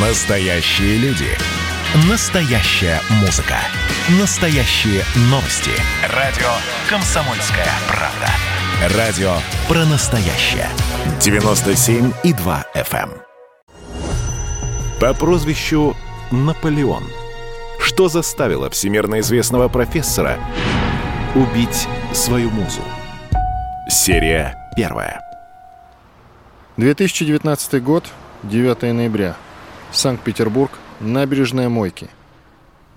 [0.00, 1.26] Настоящие люди.
[2.08, 3.56] Настоящая музыка.
[4.20, 5.72] Настоящие новости.
[6.14, 6.46] Радио
[6.88, 8.96] «Комсомольская правда».
[8.96, 9.32] Радио
[9.66, 10.68] про настоящее.
[11.18, 13.10] 97,2 FM.
[13.10, 13.12] эм.
[15.00, 15.96] По прозвищу
[16.30, 17.02] Наполеон.
[17.80, 20.38] Что заставило всемирно известного профессора
[21.34, 22.82] убить свою музу?
[23.88, 25.20] Серия первая.
[26.76, 28.04] 2019 год,
[28.44, 29.34] 9 ноября.
[29.90, 30.70] Санкт-Петербург,
[31.00, 32.10] набережная Мойки.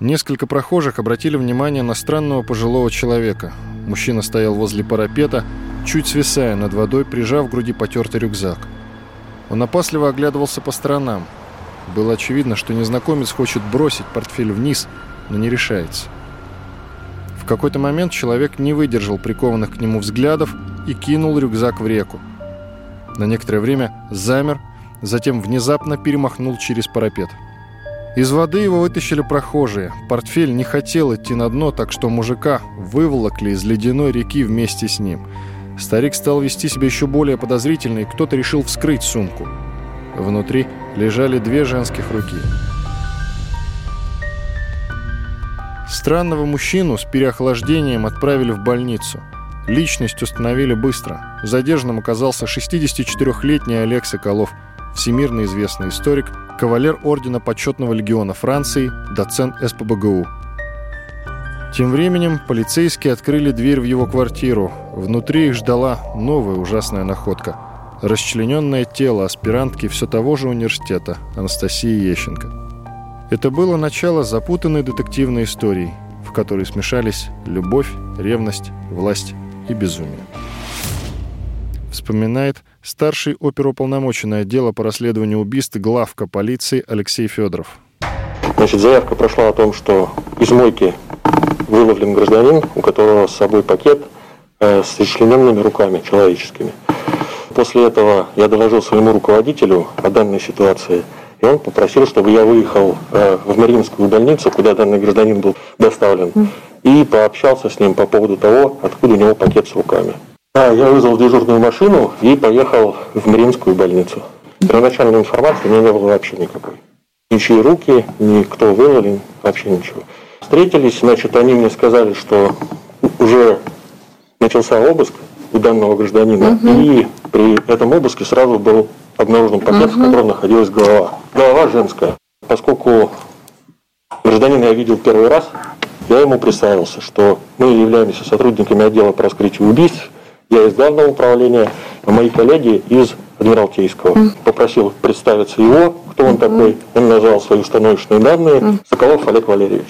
[0.01, 3.53] Несколько прохожих обратили внимание на странного пожилого человека.
[3.87, 5.45] Мужчина стоял возле парапета,
[5.85, 8.57] чуть свисая над водой, прижав к груди потертый рюкзак.
[9.49, 11.25] Он опасливо оглядывался по сторонам.
[11.95, 14.87] Было очевидно, что незнакомец хочет бросить портфель вниз,
[15.29, 16.07] но не решается.
[17.41, 20.53] В какой-то момент человек не выдержал прикованных к нему взглядов
[20.87, 22.19] и кинул рюкзак в реку.
[23.17, 24.59] На некоторое время замер,
[25.01, 27.29] затем внезапно перемахнул через парапет.
[28.15, 29.93] Из воды его вытащили прохожие.
[30.09, 34.99] Портфель не хотел идти на дно, так что мужика выволокли из ледяной реки вместе с
[34.99, 35.27] ним.
[35.79, 39.47] Старик стал вести себя еще более подозрительно, и кто-то решил вскрыть сумку.
[40.17, 42.35] Внутри лежали две женских руки.
[45.89, 49.21] Странного мужчину с переохлаждением отправили в больницу.
[49.67, 51.39] Личность установили быстро.
[51.43, 54.51] Задержанным оказался 64-летний Олег Соколов,
[54.95, 56.25] всемирно известный историк,
[56.59, 60.27] кавалер Ордена Почетного Легиона Франции, доцент СПБГУ.
[61.73, 64.71] Тем временем полицейские открыли дверь в его квартиру.
[64.93, 67.55] Внутри их ждала новая ужасная находка.
[68.01, 72.51] Расчлененное тело аспирантки все того же университета, Анастасии Ещенко.
[73.29, 75.93] Это было начало запутанной детективной истории,
[76.27, 77.87] в которой смешались любовь,
[78.19, 79.33] ревность, власть
[79.69, 80.25] и безумие.
[81.91, 87.79] Вспоминает старший оперуполномоченный отдела по расследованию убийств главка полиции Алексей Федоров.
[88.57, 90.93] Значит, заявка прошла о том, что из мойки
[91.67, 94.03] выловлен гражданин, у которого с собой пакет
[94.59, 96.71] э, с расчлененными руками человеческими.
[97.55, 101.03] После этого я доложил своему руководителю о данной ситуации,
[101.41, 106.31] и он попросил, чтобы я выехал э, в Мариинскую больницу, куда данный гражданин был доставлен,
[106.83, 110.13] и пообщался с ним по поводу того, откуда у него пакет с руками.
[110.53, 114.21] А, я вызвал дежурную машину и поехал в Мариинскую больницу.
[114.59, 116.73] Первоначальной информации у меня не было вообще никакой.
[117.29, 120.01] Ничьи руки, никто вывален, вообще ничего.
[120.41, 122.53] Встретились, значит, они мне сказали, что
[123.17, 123.59] уже
[124.41, 125.13] начался обыск
[125.53, 131.13] у данного гражданина, и при этом обыске сразу был обнаружен пакет, в котором находилась голова.
[131.33, 132.17] Голова женская.
[132.45, 133.09] Поскольку
[134.25, 135.49] гражданина я видел первый раз,
[136.09, 140.09] я ему представился, что мы являемся сотрудниками отдела по раскрытию убийств,
[140.51, 141.71] я из главного управления,
[142.03, 144.33] а мои коллеги из Адмиралтейского.
[144.43, 146.77] Попросил представиться его, кто он такой.
[146.93, 148.79] Он назвал свои установочные данные.
[148.87, 149.87] Соколов Олег Валерьевич.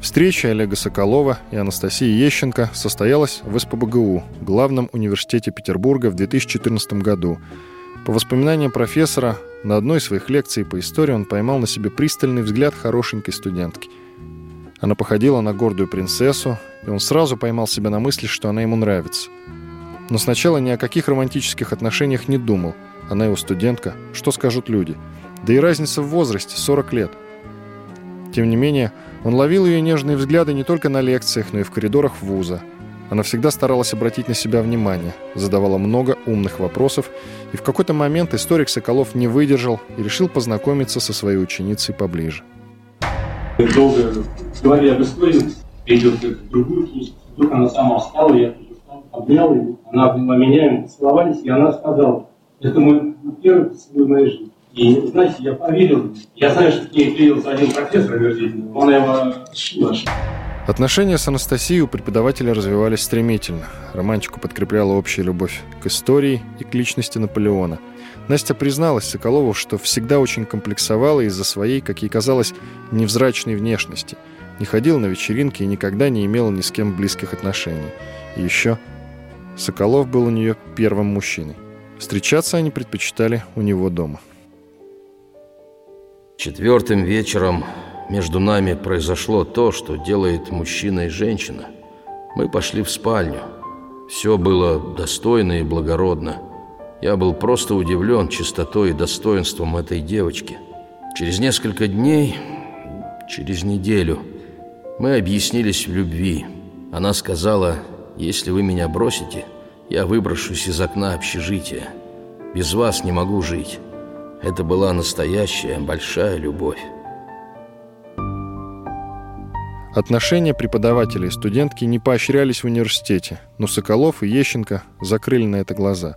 [0.00, 7.38] Встреча Олега Соколова и Анастасии Ещенко состоялась в СПБГУ, главном университете Петербурга в 2014 году.
[8.06, 12.42] По воспоминаниям профессора, на одной из своих лекций по истории он поймал на себе пристальный
[12.42, 13.90] взгляд хорошенькой студентки.
[14.80, 18.76] Она походила на гордую принцессу, и он сразу поймал себя на мысли, что она ему
[18.76, 19.30] нравится.
[20.10, 22.74] Но сначала ни о каких романтических отношениях не думал.
[23.10, 24.96] Она его студентка, что скажут люди.
[25.46, 27.12] Да и разница в возрасте– 40 лет.
[28.34, 28.92] Тем не менее,
[29.24, 32.62] он ловил ее нежные взгляды не только на лекциях, но и в коридорах вуза.
[33.10, 37.10] Она всегда старалась обратить на себя внимание, задавала много умных вопросов,
[37.52, 42.42] и в какой-то момент историк Соколов не выдержал и решил познакомиться со своей ученицей поближе.
[43.74, 44.24] Долго
[44.62, 45.42] говоря об истории,
[45.84, 47.16] перейдет в другую книжку.
[47.36, 51.48] Вдруг она сама встала, я тоже встал, обнял ее, она обняла меня, мы поцеловались, и
[51.48, 52.28] она сказала,
[52.60, 54.50] это мой первый поцелуй в моей жизни.
[54.74, 58.16] И, знаете, я поверил, я знаю, что к ней привился один профессор
[58.74, 59.94] она его шила.
[60.66, 63.66] Отношения с Анастасией у преподавателя развивались стремительно.
[63.92, 67.80] Романтику подкрепляла общая любовь к истории и к личности Наполеона.
[68.28, 72.54] Настя призналась Соколову, что всегда очень комплексовала из-за своей, как ей казалось,
[72.92, 74.16] невзрачной внешности.
[74.58, 77.90] Не ходила на вечеринки и никогда не имела ни с кем близких отношений.
[78.36, 78.78] И еще
[79.56, 81.56] Соколов был у нее первым мужчиной.
[81.98, 84.20] Встречаться они предпочитали у него дома.
[86.36, 87.64] Четвертым вечером
[88.10, 91.66] между нами произошло то, что делает мужчина и женщина.
[92.34, 93.40] Мы пошли в спальню.
[94.08, 96.42] Все было достойно и благородно.
[97.00, 100.58] Я был просто удивлен чистотой и достоинством этой девочки.
[101.16, 102.36] Через несколько дней,
[103.28, 104.18] через неделю,
[104.98, 106.44] мы объяснились в любви.
[106.92, 107.78] Она сказала,
[108.16, 109.44] если вы меня бросите,
[109.88, 111.88] я выброшусь из окна общежития.
[112.54, 113.78] Без вас не могу жить.
[114.42, 116.80] Это была настоящая большая любовь.
[119.94, 125.74] Отношения преподавателя и студентки не поощрялись в университете, но Соколов и Ещенко закрыли на это
[125.74, 126.16] глаза.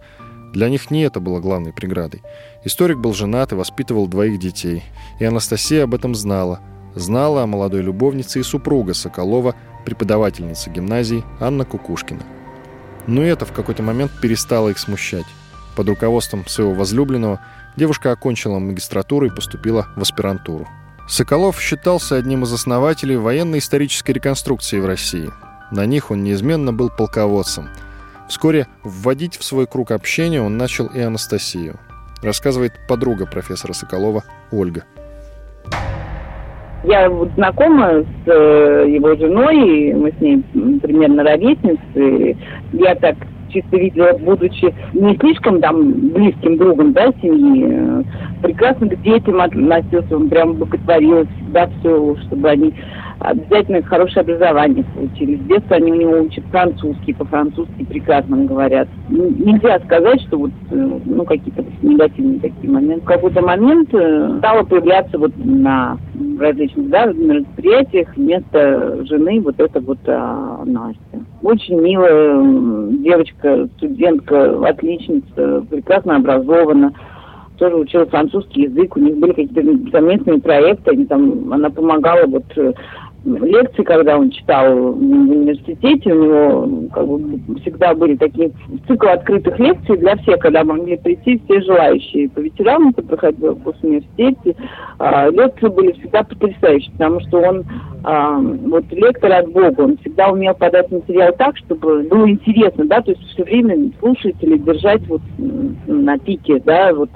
[0.54, 2.22] Для них не это было главной преградой.
[2.64, 4.84] Историк был женат и воспитывал двоих детей.
[5.20, 6.62] И Анастасия об этом знала.
[6.96, 9.56] Знала о молодой любовнице и супруга Соколова,
[9.86, 12.24] преподавательница гимназии Анна Кукушкина.
[13.06, 15.26] Но это в какой-то момент перестало их смущать.
[15.76, 17.42] Под руководством своего возлюбленного
[17.76, 20.68] девушка окончила магистратуру и поступила в аспирантуру.
[21.08, 25.30] Соколов считался одним из основателей военно-исторической реконструкции в России.
[25.72, 27.70] На них он неизменно был полководцем.
[28.30, 31.80] Вскоре вводить в свой круг общения он начал и Анастасию.
[32.24, 34.86] Рассказывает подруга профессора Соколова Ольга.
[36.88, 40.44] Я вот знакома с э, его женой, мы с ней
[40.82, 42.38] примерно ровесницы.
[42.74, 43.16] Я так
[43.50, 48.04] чисто видела, будучи не слишком там близким другом, да, семьи, э,
[48.44, 52.74] прекрасно к детям относился, он прям боготворил всегда все, чтобы они
[53.20, 55.38] обязательно хорошее образование получили.
[55.38, 58.88] С детства они у него учат французский, по-французски прекрасно говорят.
[59.10, 63.02] Нельзя сказать, что вот, э, ну, какие-то негативные такие моменты.
[63.02, 65.98] В какой-то момент э, стало появляться вот на
[66.40, 71.00] различных, да, мероприятиях вместо жены вот это вот а, Настя.
[71.42, 76.94] Очень милая девочка, студентка, отличница, прекрасно образована
[77.58, 82.46] тоже учила французский язык, у них были какие-то совместные проекты, они там, она помогала вот
[82.58, 82.74] э,
[83.26, 88.52] лекции, когда он читал в университете, у него как бы, всегда были такие
[88.88, 92.30] цикл открытых лекций для всех, когда могли прийти все желающие.
[92.30, 94.56] По ветеранам, кто проходил в университете,
[95.00, 97.66] а, лекции были всегда потрясающие, потому что он
[98.08, 103.12] вот лектор от Бога, он всегда умел подать материал так, чтобы было интересно, да, то
[103.12, 105.22] есть все время слушателей держать вот
[105.88, 107.10] на пике, да, вот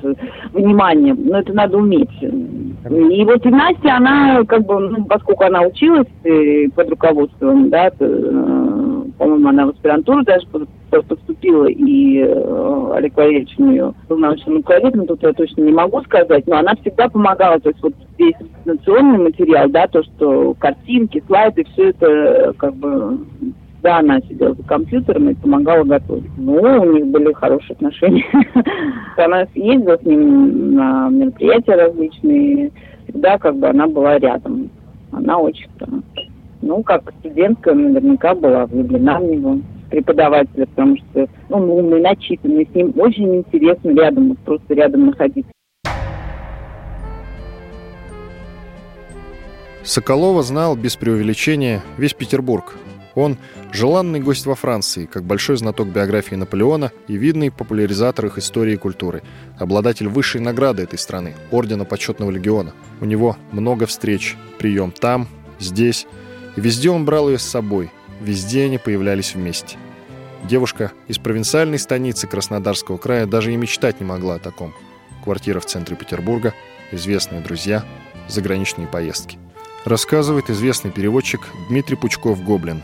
[0.51, 2.09] внимание, но это надо уметь.
[2.21, 7.91] И вот и Настя, она как бы, ну, поскольку она училась э, под руководством, да,
[7.91, 10.47] то, э, по-моему, она в аспирантуру даже
[10.89, 16.01] поступила, и э, Олег Валерьевич у нее был научным руководителем, тут я точно не могу
[16.01, 21.23] сказать, но она всегда помогала, то есть вот весь презентационный материал, да, то, что картинки,
[21.27, 23.19] слайды, все это как бы
[23.81, 26.29] да, она сидела за компьютером и помогала готовить.
[26.37, 28.25] Ну, у них были хорошие отношения.
[29.17, 32.71] Она ездила с ним на мероприятия различные.
[33.03, 34.69] Всегда как бы она была рядом.
[35.13, 35.67] Она очень,
[36.61, 39.59] ну, как студентка, наверняка была влюблена в него
[39.89, 45.51] преподавателя, потому что ну, он умный, начитанный, с ним очень интересно рядом, просто рядом находиться.
[49.83, 52.75] Соколова знал без преувеличения весь Петербург.
[53.15, 53.37] Он–
[53.71, 58.77] желанный гость во Франции, как большой знаток биографии Наполеона и видный популяризатор их истории и
[58.77, 59.23] культуры,
[59.57, 62.73] обладатель высшей награды этой страны– Ордена Почетного Легиона.
[63.01, 65.27] У него много встреч, прием там,
[65.59, 66.07] здесь,
[66.55, 69.77] и везде он брал ее с собой, везде они появлялись вместе.
[70.43, 74.73] Девушка из провинциальной станицы Краснодарского края даже и мечтать не могла о таком.
[75.23, 76.53] Квартира в центре Петербурга,
[76.91, 77.83] известные друзья,
[78.27, 79.37] заграничные поездки.
[79.85, 82.81] Рассказывает известный переводчик Дмитрий Пучков-Гоблин.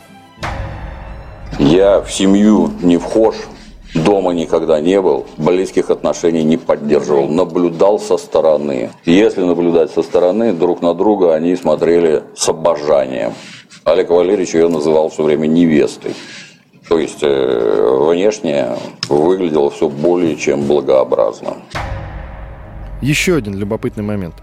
[1.60, 3.36] Я в семью не вхож,
[3.94, 8.92] дома никогда не был, близких отношений не поддерживал, наблюдал со стороны.
[9.06, 13.34] Если наблюдать со стороны, друг на друга они смотрели с обожанием.
[13.84, 16.16] Олег Валерьевич ее называл все время невестой.
[16.88, 18.76] То есть э, внешне
[19.10, 21.58] выглядело все более чем благообразно.
[23.02, 24.36] Еще один любопытный момент.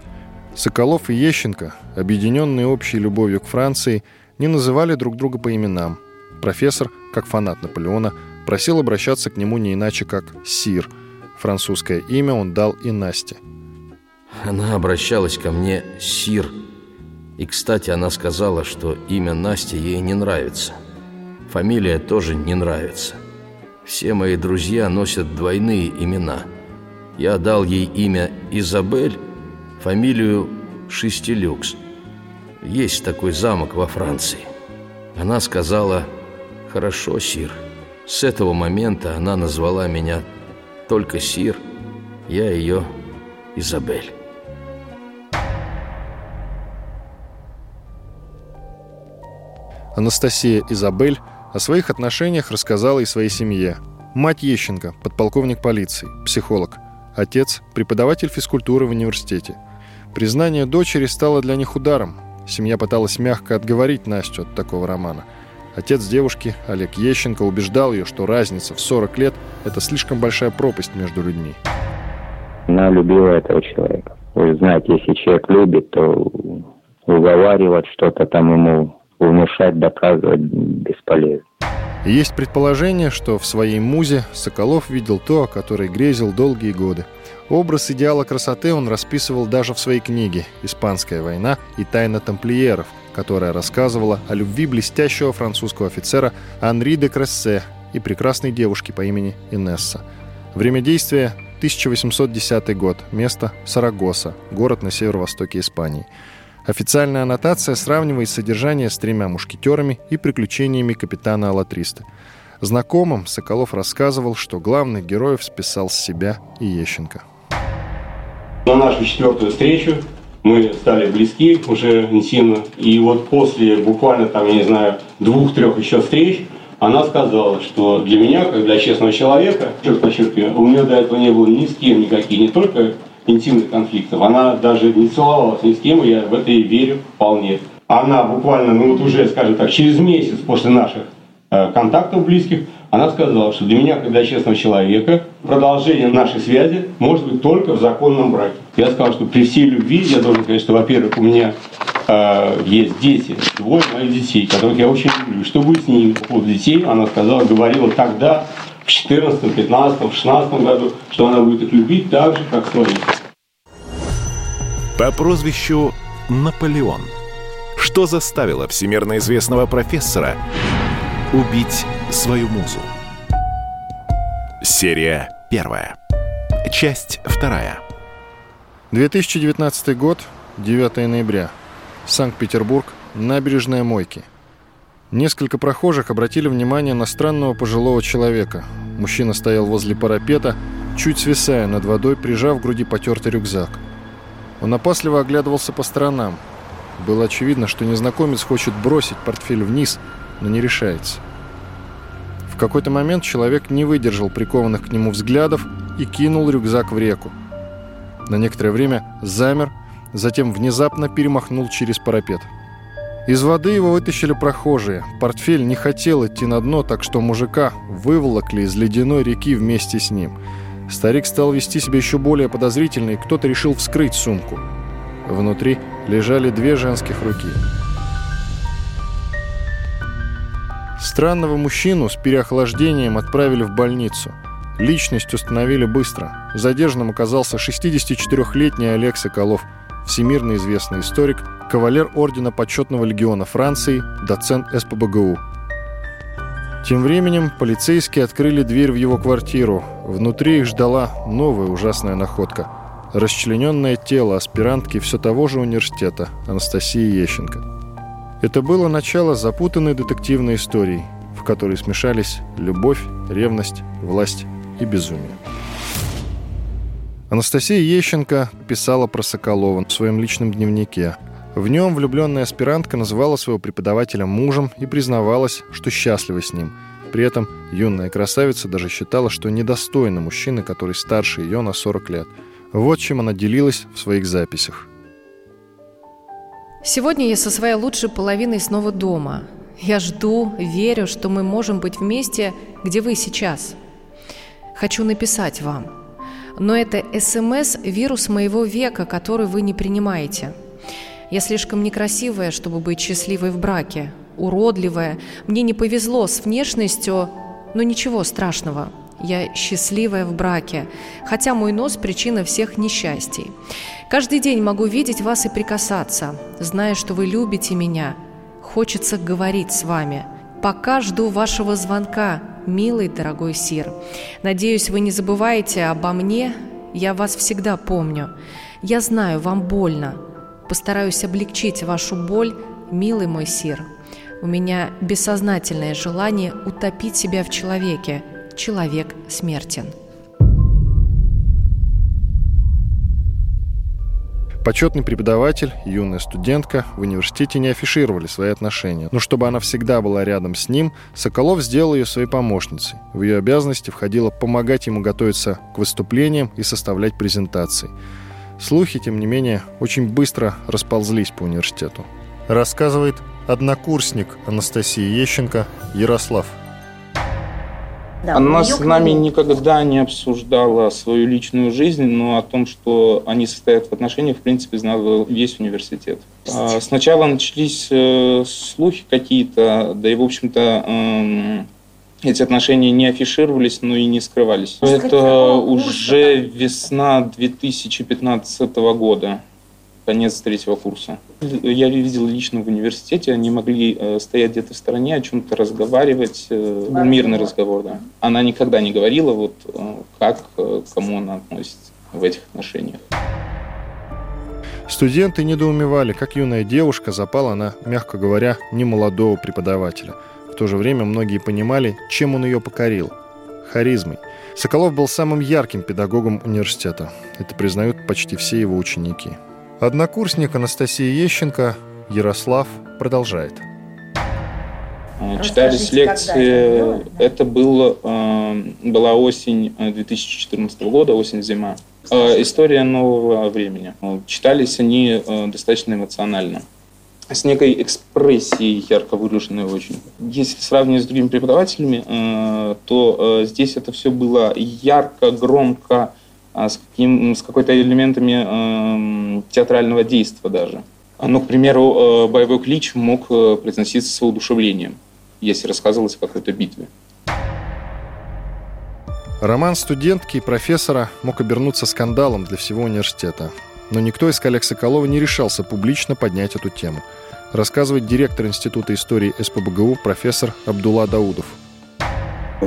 [0.55, 4.03] Соколов и Ещенко, объединенные общей любовью к Франции,
[4.37, 5.99] не называли друг друга по именам.
[6.41, 8.13] Профессор, как фанат Наполеона,
[8.45, 10.89] просил обращаться к нему не иначе, как «Сир».
[11.39, 13.37] Французское имя он дал и Насте.
[14.43, 16.49] Она обращалась ко мне «Сир».
[17.37, 20.73] И, кстати, она сказала, что имя Насти ей не нравится.
[21.49, 23.15] Фамилия тоже не нравится.
[23.85, 26.43] Все мои друзья носят двойные имена.
[27.17, 29.17] Я дал ей имя Изабель,
[29.81, 30.47] фамилию
[30.89, 31.75] Шестилюкс.
[32.63, 34.39] Есть такой замок во Франции.
[35.17, 36.05] Она сказала
[36.71, 37.51] «Хорошо, Сир».
[38.05, 40.21] С этого момента она назвала меня
[40.89, 41.55] только Сир,
[42.27, 42.83] я ее
[43.55, 44.11] Изабель.
[49.95, 51.19] Анастасия Изабель
[51.53, 53.77] о своих отношениях рассказала и своей семье.
[54.15, 56.77] Мать Ещенко, подполковник полиции, психолог.
[57.15, 59.55] Отец– преподаватель физкультуры в университете.
[60.15, 62.15] Признание дочери стало для них ударом.
[62.47, 65.25] Семья пыталась мягко отговорить Настю от такого романа.
[65.75, 69.33] Отец девушки, Олег Ещенко, убеждал ее, что разница в 40 лет–
[69.65, 71.53] это слишком большая пропасть между людьми.
[72.67, 74.17] она любила этого человека.
[74.33, 76.31] Вы знаете, если человек любит, то
[77.05, 81.45] уговаривать что-то там ему внушать, доказывать бесполезно.
[82.05, 87.05] Есть предположение, что в своей музе Соколов видел то, о которой грезил долгие годы.
[87.49, 93.53] Образ идеала красоты он расписывал даже в своей книге «Испанская война и тайна тамплиеров», которая
[93.53, 97.63] рассказывала о любви блестящего французского офицера Анри де Крессе
[97.93, 100.01] и прекрасной девушки по имени Инесса.
[100.55, 106.05] Время действия 1810 год, место Сарагоса, город на северо-востоке Испании–
[106.65, 112.05] Официальная аннотация сравнивает содержание с тремя мушкетерами и приключениями капитана Алатриста.
[112.61, 117.23] Знакомым Соколов рассказывал, что главных героев списал с себя и Ещенко.
[118.65, 119.95] На нашу четвертую встречу
[120.43, 122.59] мы стали близки уже интимно.
[122.77, 126.45] И вот после буквально, там, я не знаю, двух-трех еще встреч,
[126.79, 131.17] она сказала, что для меня, как для честного человека, черт подчеркиваю, у меня до этого
[131.17, 132.93] не было ни с кем никаких, не только
[133.27, 134.21] интимных конфликтов.
[134.21, 137.59] Она даже не целовалась ни с кем, я в это и верю вполне.
[137.87, 141.03] Она буквально, ну вот уже, скажем так, через месяц после наших
[141.51, 147.25] э, контактов близких, она сказала, что для меня, для честного человека, продолжение нашей связи может
[147.27, 148.53] быть только в законном браке.
[148.77, 151.53] Я сказал, что при всей любви, я должен сказать, что, во-первых, у меня
[152.07, 155.43] э, есть дети, двое моих детей, которых я очень люблю.
[155.43, 158.45] Что будет с ними по поводу детей, она сказала, говорила тогда,
[158.85, 162.97] в 14, 15, 16 году, что она будет их любить так же, как своих.
[164.97, 165.93] По прозвищу
[166.29, 167.01] Наполеон.
[167.77, 170.35] Что заставило всемирно известного профессора
[171.33, 172.79] убить свою музу?
[174.61, 175.97] Серия первая.
[176.71, 177.79] Часть вторая.
[178.91, 180.19] 2019 год,
[180.57, 181.49] 9 ноября.
[182.05, 182.85] Санкт-Петербург,
[183.15, 184.23] набережная Мойки–
[185.13, 188.65] Несколько прохожих обратили внимание на странного пожилого человека.
[188.97, 190.55] Мужчина стоял возле парапета,
[190.97, 193.69] чуть свисая над водой, прижав к груди потертый рюкзак.
[194.59, 196.35] Он опасливо оглядывался по сторонам.
[197.05, 199.99] Было очевидно, что незнакомец хочет бросить портфель вниз,
[200.41, 201.19] но не решается.
[202.51, 205.63] В какой-то момент человек не выдержал прикованных к нему взглядов
[205.99, 207.31] и кинул рюкзак в реку.
[208.29, 209.69] На некоторое время замер,
[210.11, 212.41] затем внезапно перемахнул через парапет.
[213.25, 215.05] Из воды его вытащили прохожие.
[215.21, 220.11] Портфель не хотел идти на дно, так что мужика выволокли из ледяной реки вместе с
[220.11, 220.39] ним.
[220.89, 224.59] Старик стал вести себя еще более подозрительно, и кто-то решил вскрыть сумку.
[225.27, 227.47] Внутри лежали две женских руки.
[230.99, 234.33] Странного мужчину с переохлаждением отправили в больницу.
[234.79, 236.51] Личность установили быстро.
[236.55, 239.63] Задержанным оказался 64-летний Олег Соколов,
[240.05, 241.37] всемирно известный историк,
[241.69, 245.37] кавалер Ордена Почетного Легиона Франции, доцент СПБГУ.
[246.85, 249.83] Тем временем полицейские открыли дверь в его квартиру.
[250.05, 252.67] Внутри их ждала новая ужасная находка.
[253.13, 257.63] Расчлененное тело аспирантки все того же университета, Анастасии Ещенко.
[258.41, 261.05] Это было начало запутанной детективной истории,
[261.39, 264.45] в которой смешались любовь, ревность, власть
[264.81, 265.37] и безумие.
[267.33, 271.17] Анастасия Ещенко писала про Соколова в своем личном дневнике–
[271.55, 276.73] в нем влюбленная аспирантка называла своего преподавателя мужем и признавалась, что счастлива с ним.
[277.11, 282.27] При этом юная красавица даже считала, что недостойна мужчины, который старше ее на 40 лет.
[282.71, 284.87] Вот чем она делилась в своих записях.
[286.83, 289.43] Сегодня я со своей лучшей половиной снова дома.
[289.79, 293.75] Я жду, верю, что мы можем быть вместе, где вы сейчас.
[294.75, 296.02] Хочу написать вам.
[296.59, 300.53] Но это СМС– вирус моего века, который вы не принимаете–
[301.33, 305.17] я слишком некрасивая, чтобы быть счастливой в браке, уродливая.
[305.47, 307.27] Мне не повезло с внешностью,
[307.73, 308.91] но ничего страшного.
[309.19, 310.85] Я счастливая в браке,
[311.25, 313.49] хотя мой нос– причина всех несчастий.
[314.11, 318.15] Каждый день могу видеть вас и прикасаться, зная, что вы любите меня.
[318.61, 320.27] Хочется говорить с вами.
[320.61, 323.91] Пока жду вашего звонка, милый дорогой Сир.
[324.43, 326.53] Надеюсь, вы не забываете обо мне.
[326.93, 328.29] Я вас всегда помню.
[328.81, 330.15] Я знаю, вам больно.
[330.69, 332.55] Постараюсь облегчить вашу боль,
[332.91, 333.83] милый мой сир.
[334.41, 338.23] У меня бессознательное желание утопить себя в человеке.
[338.55, 339.85] Человек смертен.
[344.63, 350.23] Почетный преподаватель, юная студентка в университете не афишировали свои отношения, но чтобы она всегда была
[350.23, 352.97] рядом с ним, Соколов сделал ее своей помощницей.
[353.13, 357.89] В ее обязанности входило помогать ему готовиться к выступлениям и составлять презентации.
[358.57, 362.05] Слухи, тем не менее, очень быстро расползлись по университету.
[362.47, 363.15] Рассказывает
[363.47, 366.45] однокурсник Анастасии Ещенко Ярослав.
[368.23, 373.45] Да, Она с нами никогда не обсуждала свою личную жизнь, но о том, что они
[373.45, 376.19] состоят в отношениях, в принципе, знал весь университет.
[376.49, 381.67] А, сначала начались э, слухи какие-то, да и, в общем-то, эм,
[382.21, 384.77] эти отношения не афишировались, но и не скрывались.
[384.79, 389.41] Это уже весна 2015 года
[390.05, 391.17] конец третьего курса.
[391.41, 396.47] Я видел лично в университете, они могли э, стоять где-то в стороне, о чем-то разговаривать,
[396.49, 397.99] э, мирный разговор, да.
[398.19, 402.99] Она никогда не говорила, вот э, как, э, к кому она относится в этих отношениях.
[404.89, 410.13] Студенты недоумевали, как юная девушка запала на, мягко говоря, немолодого преподавателя.
[410.51, 413.11] В то же время многие понимали, чем он ее покорил–
[413.73, 414.19] харизмой.
[414.55, 417.11] Соколов был самым ярким педагогом университета.
[417.39, 419.31] Это признают почти все его ученики.
[419.85, 421.75] Однокурсник Анастасия Ещенко,
[422.09, 423.51] Ярослав, продолжает.
[425.43, 427.05] Читались лекции.
[427.21, 431.75] Это было, э, была осень 2014 э, года, осень-зима.
[432.09, 433.93] Э, история нового времени.
[434.25, 436.61] Читались они достаточно эмоционально.
[437.29, 439.99] С некой экспрессией ярко выраженной очень.
[440.19, 442.05] Если сравнивать с другими преподавателями,
[442.85, 446.13] то здесь это все было ярко, громко,
[446.53, 448.33] а с, каким, с какой-то элементами
[449.49, 450.83] театрального действия даже.
[451.21, 454.95] Ну, к примеру, э, боевой клич мог э, произноситься с воодушевлением,
[455.41, 456.87] если рассказывалось о какой-то битве.
[459.41, 463.51] Роман студентки и профессора мог обернуться скандалом для всего университета.
[463.91, 467.01] Но никто из коллег Соколова не решался публично поднять эту тему.
[467.51, 471.45] Рассказывает директор Института истории СПБГУ профессор Абдулла Даудов–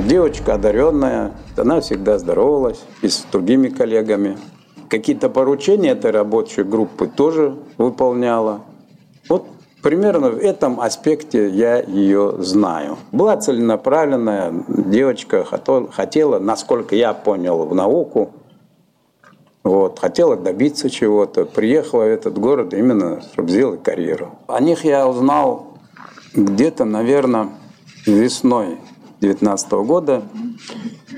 [0.05, 4.37] Девочка одаренная, она всегда здоровалась и с другими коллегами.
[4.89, 8.61] Какие-то поручения этой рабочей группы тоже выполняла.
[9.27, 9.45] Вот
[9.81, 12.97] примерно в этом аспекте я ее знаю.
[13.11, 15.45] Была целенаправленная девочка,
[15.91, 18.31] хотела, насколько я понял, в науку.
[19.63, 24.35] Вот, хотела добиться чего-то, приехала в этот город именно, чтобы сделать карьеру.
[24.47, 25.73] О них я узнал
[26.33, 27.49] где-то, наверное,
[28.05, 28.77] весной
[29.19, 30.23] 2019 года,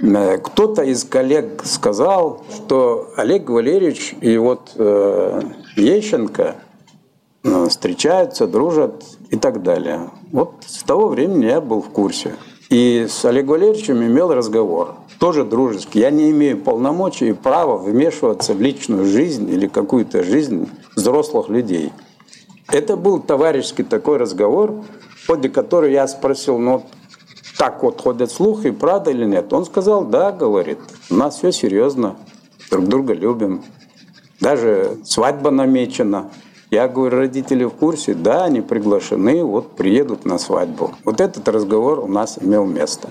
[0.01, 5.41] э, кто-то из коллег сказал, что Олег Валерьевич и вот э,
[5.75, 6.55] Ещенко
[7.43, 10.11] э, встречаются, дружат и так далее.
[10.31, 12.35] Вот с того времени я был в курсе.
[12.69, 15.99] И с Олегом Валерьевичем имел разговор, тоже дружеский.
[15.99, 21.91] Я не имею полномочий и права вмешиваться в личную жизнь или какую-то жизнь взрослых людей.
[22.71, 24.83] Это был товарищеский такой разговор,
[25.23, 26.85] в ходе которого я спросил, ну
[27.59, 29.51] так вот ходят слухи, правда или нет?
[29.51, 32.15] Он сказал, да, говорит, у нас все серьезно,
[32.71, 33.65] друг друга любим.
[34.39, 36.31] Даже свадьба намечена.
[36.71, 40.95] Я говорю, родители в курсе, да, они приглашены, вот приедут на свадьбу.
[41.03, 43.09] Вот этот разговор у нас имел место.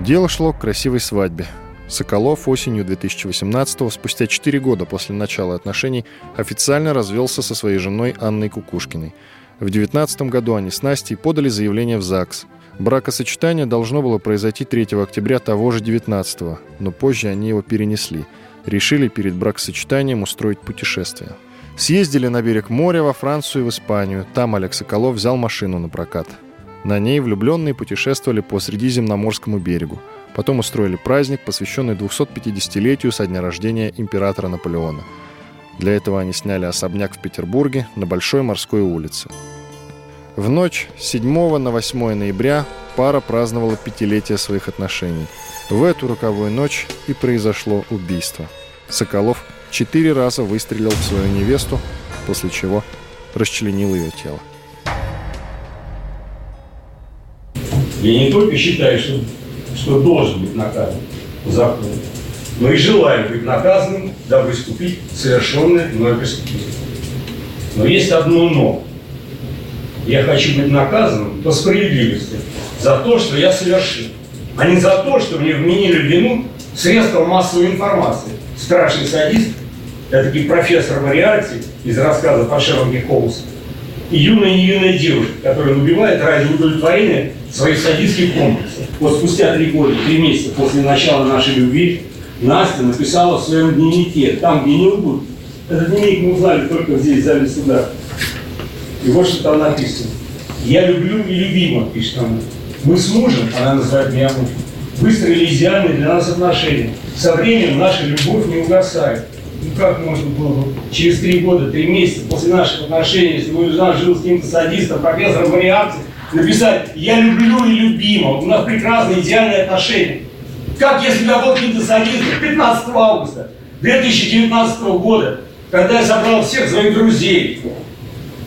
[0.00, 1.46] Дело шло к красивой свадьбе.
[1.86, 6.04] Соколов осенью 2018-го, спустя 4 года после начала отношений,
[6.36, 9.14] официально развелся со своей женой Анной Кукушкиной.
[9.60, 12.46] В 2019 году они с Настей подали заявление в ЗАГС.
[12.78, 18.24] Бракосочетание должно было произойти 3 октября того же 19 но позже они его перенесли.
[18.66, 21.32] Решили перед бракосочетанием устроить путешествие.
[21.76, 24.26] Съездили на берег моря во Францию и в Испанию.
[24.34, 26.28] Там Олег Соколов взял машину на прокат.
[26.84, 30.00] На ней влюбленные путешествовали по Средиземноморскому берегу.
[30.34, 35.02] Потом устроили праздник, посвященный 250-летию со дня рождения императора Наполеона.
[35.78, 39.28] Для этого они сняли особняк в Петербурге на Большой морской улице.
[40.36, 42.66] В ночь с 7 на 8 ноября
[42.96, 45.26] пара праздновала пятилетие своих отношений.
[45.70, 48.46] В эту роковую ночь и произошло убийство.
[48.88, 51.78] Соколов четыре раза выстрелил в свою невесту,
[52.26, 52.82] после чего
[53.34, 54.40] расчленил ее тело.
[58.02, 59.20] Я не только считаю, что,
[59.76, 61.00] что должен быть наказан
[61.44, 61.94] по закону,
[62.58, 66.72] но и желаю быть наказанным, дабы искупить совершенное мной преступление.
[67.76, 68.84] Но есть одно «но».
[70.06, 72.36] Я хочу быть наказанным по справедливости
[72.80, 74.06] за то, что я совершил,
[74.56, 78.32] а не за то, что мне вменили вину средства массовой информации.
[78.56, 79.50] Страшный садист,
[80.10, 83.42] это профессор Мариарти из рассказа по Шерлоке Холмсу,
[84.10, 88.84] и юная и юная девушка, которая убивает ради удовлетворения своих садистских комплексов.
[89.00, 92.02] Вот спустя три года, три месяца после начала нашей любви,
[92.42, 95.28] Настя написала в своем дневнике, там, где не убудет.
[95.70, 97.88] Этот дневник мы узнали только здесь, в зале суда.
[99.04, 100.10] И вот что там написано.
[100.64, 102.38] Я люблю и любима, пишет она.
[102.84, 104.56] Мы с мужем, она называет меня мужем,
[104.98, 106.90] выстроили идеальные для нас отношения.
[107.14, 109.26] Со временем наша любовь не угасает.
[109.62, 113.92] Ну как можно было через три года, три месяца после наших отношений, если мой жена
[113.94, 116.00] жил с каким-то садистом, профессором вариации,
[116.32, 120.22] написать «Я люблю и любима, у нас прекрасные идеальные отношения».
[120.78, 125.40] Как если я был гидосадистом 15 августа 2019 года,
[125.70, 127.62] когда я собрал всех своих друзей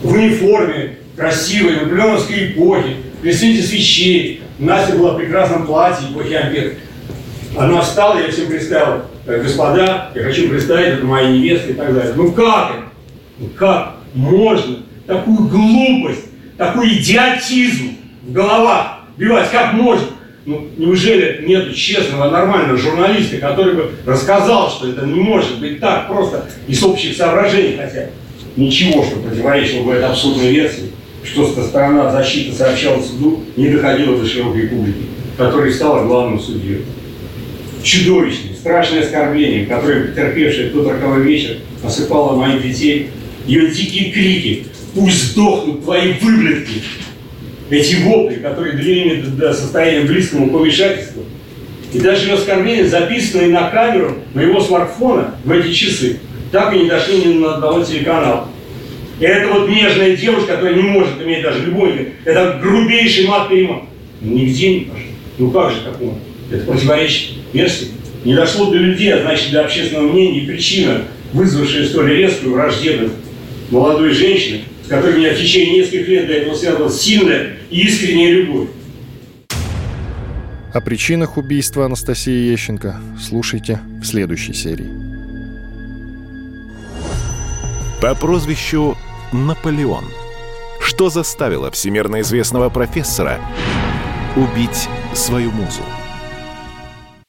[0.01, 4.41] в униформе, красивой, наполеоновской эпохи, при свете свечей.
[4.59, 6.73] Настя была в прекрасном платье эпохи Ампер.
[7.57, 12.13] Она встала, я всем представил, господа, я хочу представить, это моя невеста и так далее.
[12.15, 12.83] Ну как это?
[13.39, 16.25] Ну как можно такую глупость,
[16.57, 19.49] такой идиотизм в головах вбивать?
[19.51, 20.07] Как можно?
[20.45, 26.07] Ну, неужели нет честного, нормального журналиста, который бы рассказал, что это не может быть так
[26.07, 28.09] просто из общих соображений хотя
[28.57, 30.91] Ничего, что противоречило бы этой абсурдной версии,
[31.23, 35.03] что сторона защиты сообщала суду, не доходило до широкой публики,
[35.37, 36.81] которая стала главным судьей.
[37.83, 43.11] Чудовищное, страшное оскорбление, которое потерпевшая в тот роковой вечер осыпала моих детей,
[43.45, 44.65] ее дикие крики
[44.95, 46.81] «Пусть сдохнут твои выблядки!»
[47.69, 51.23] эти вопли, которые довели до состояния близкому помешательству,
[51.93, 56.19] и даже оскорбления, записанные на камеру моего смартфона в эти часы,
[56.51, 58.47] так и не дошли ни на одного телеканала.
[59.19, 63.83] И это вот нежная девушка, которая не может иметь даже любовника, это грубейший мат-перемат.
[64.21, 65.03] Нигде не пошло.
[65.39, 66.13] Ну как же такое?
[66.51, 67.87] Это противоречит версии.
[68.23, 73.13] Не дошло до людей, а значит для общественного мнения причина, вызвавшая столь резкую враждебность
[73.69, 78.31] молодой женщины, с которой меня в течение нескольких лет до этого связывалась сильная и искренняя
[78.31, 78.69] любовь.
[80.73, 85.16] О причинах убийства Анастасии Ещенко слушайте в следующей серии.
[88.01, 88.95] По прозвищу
[89.31, 90.05] Наполеон.
[90.79, 93.39] Что заставило всемирно известного профессора
[94.35, 95.81] убить свою музу?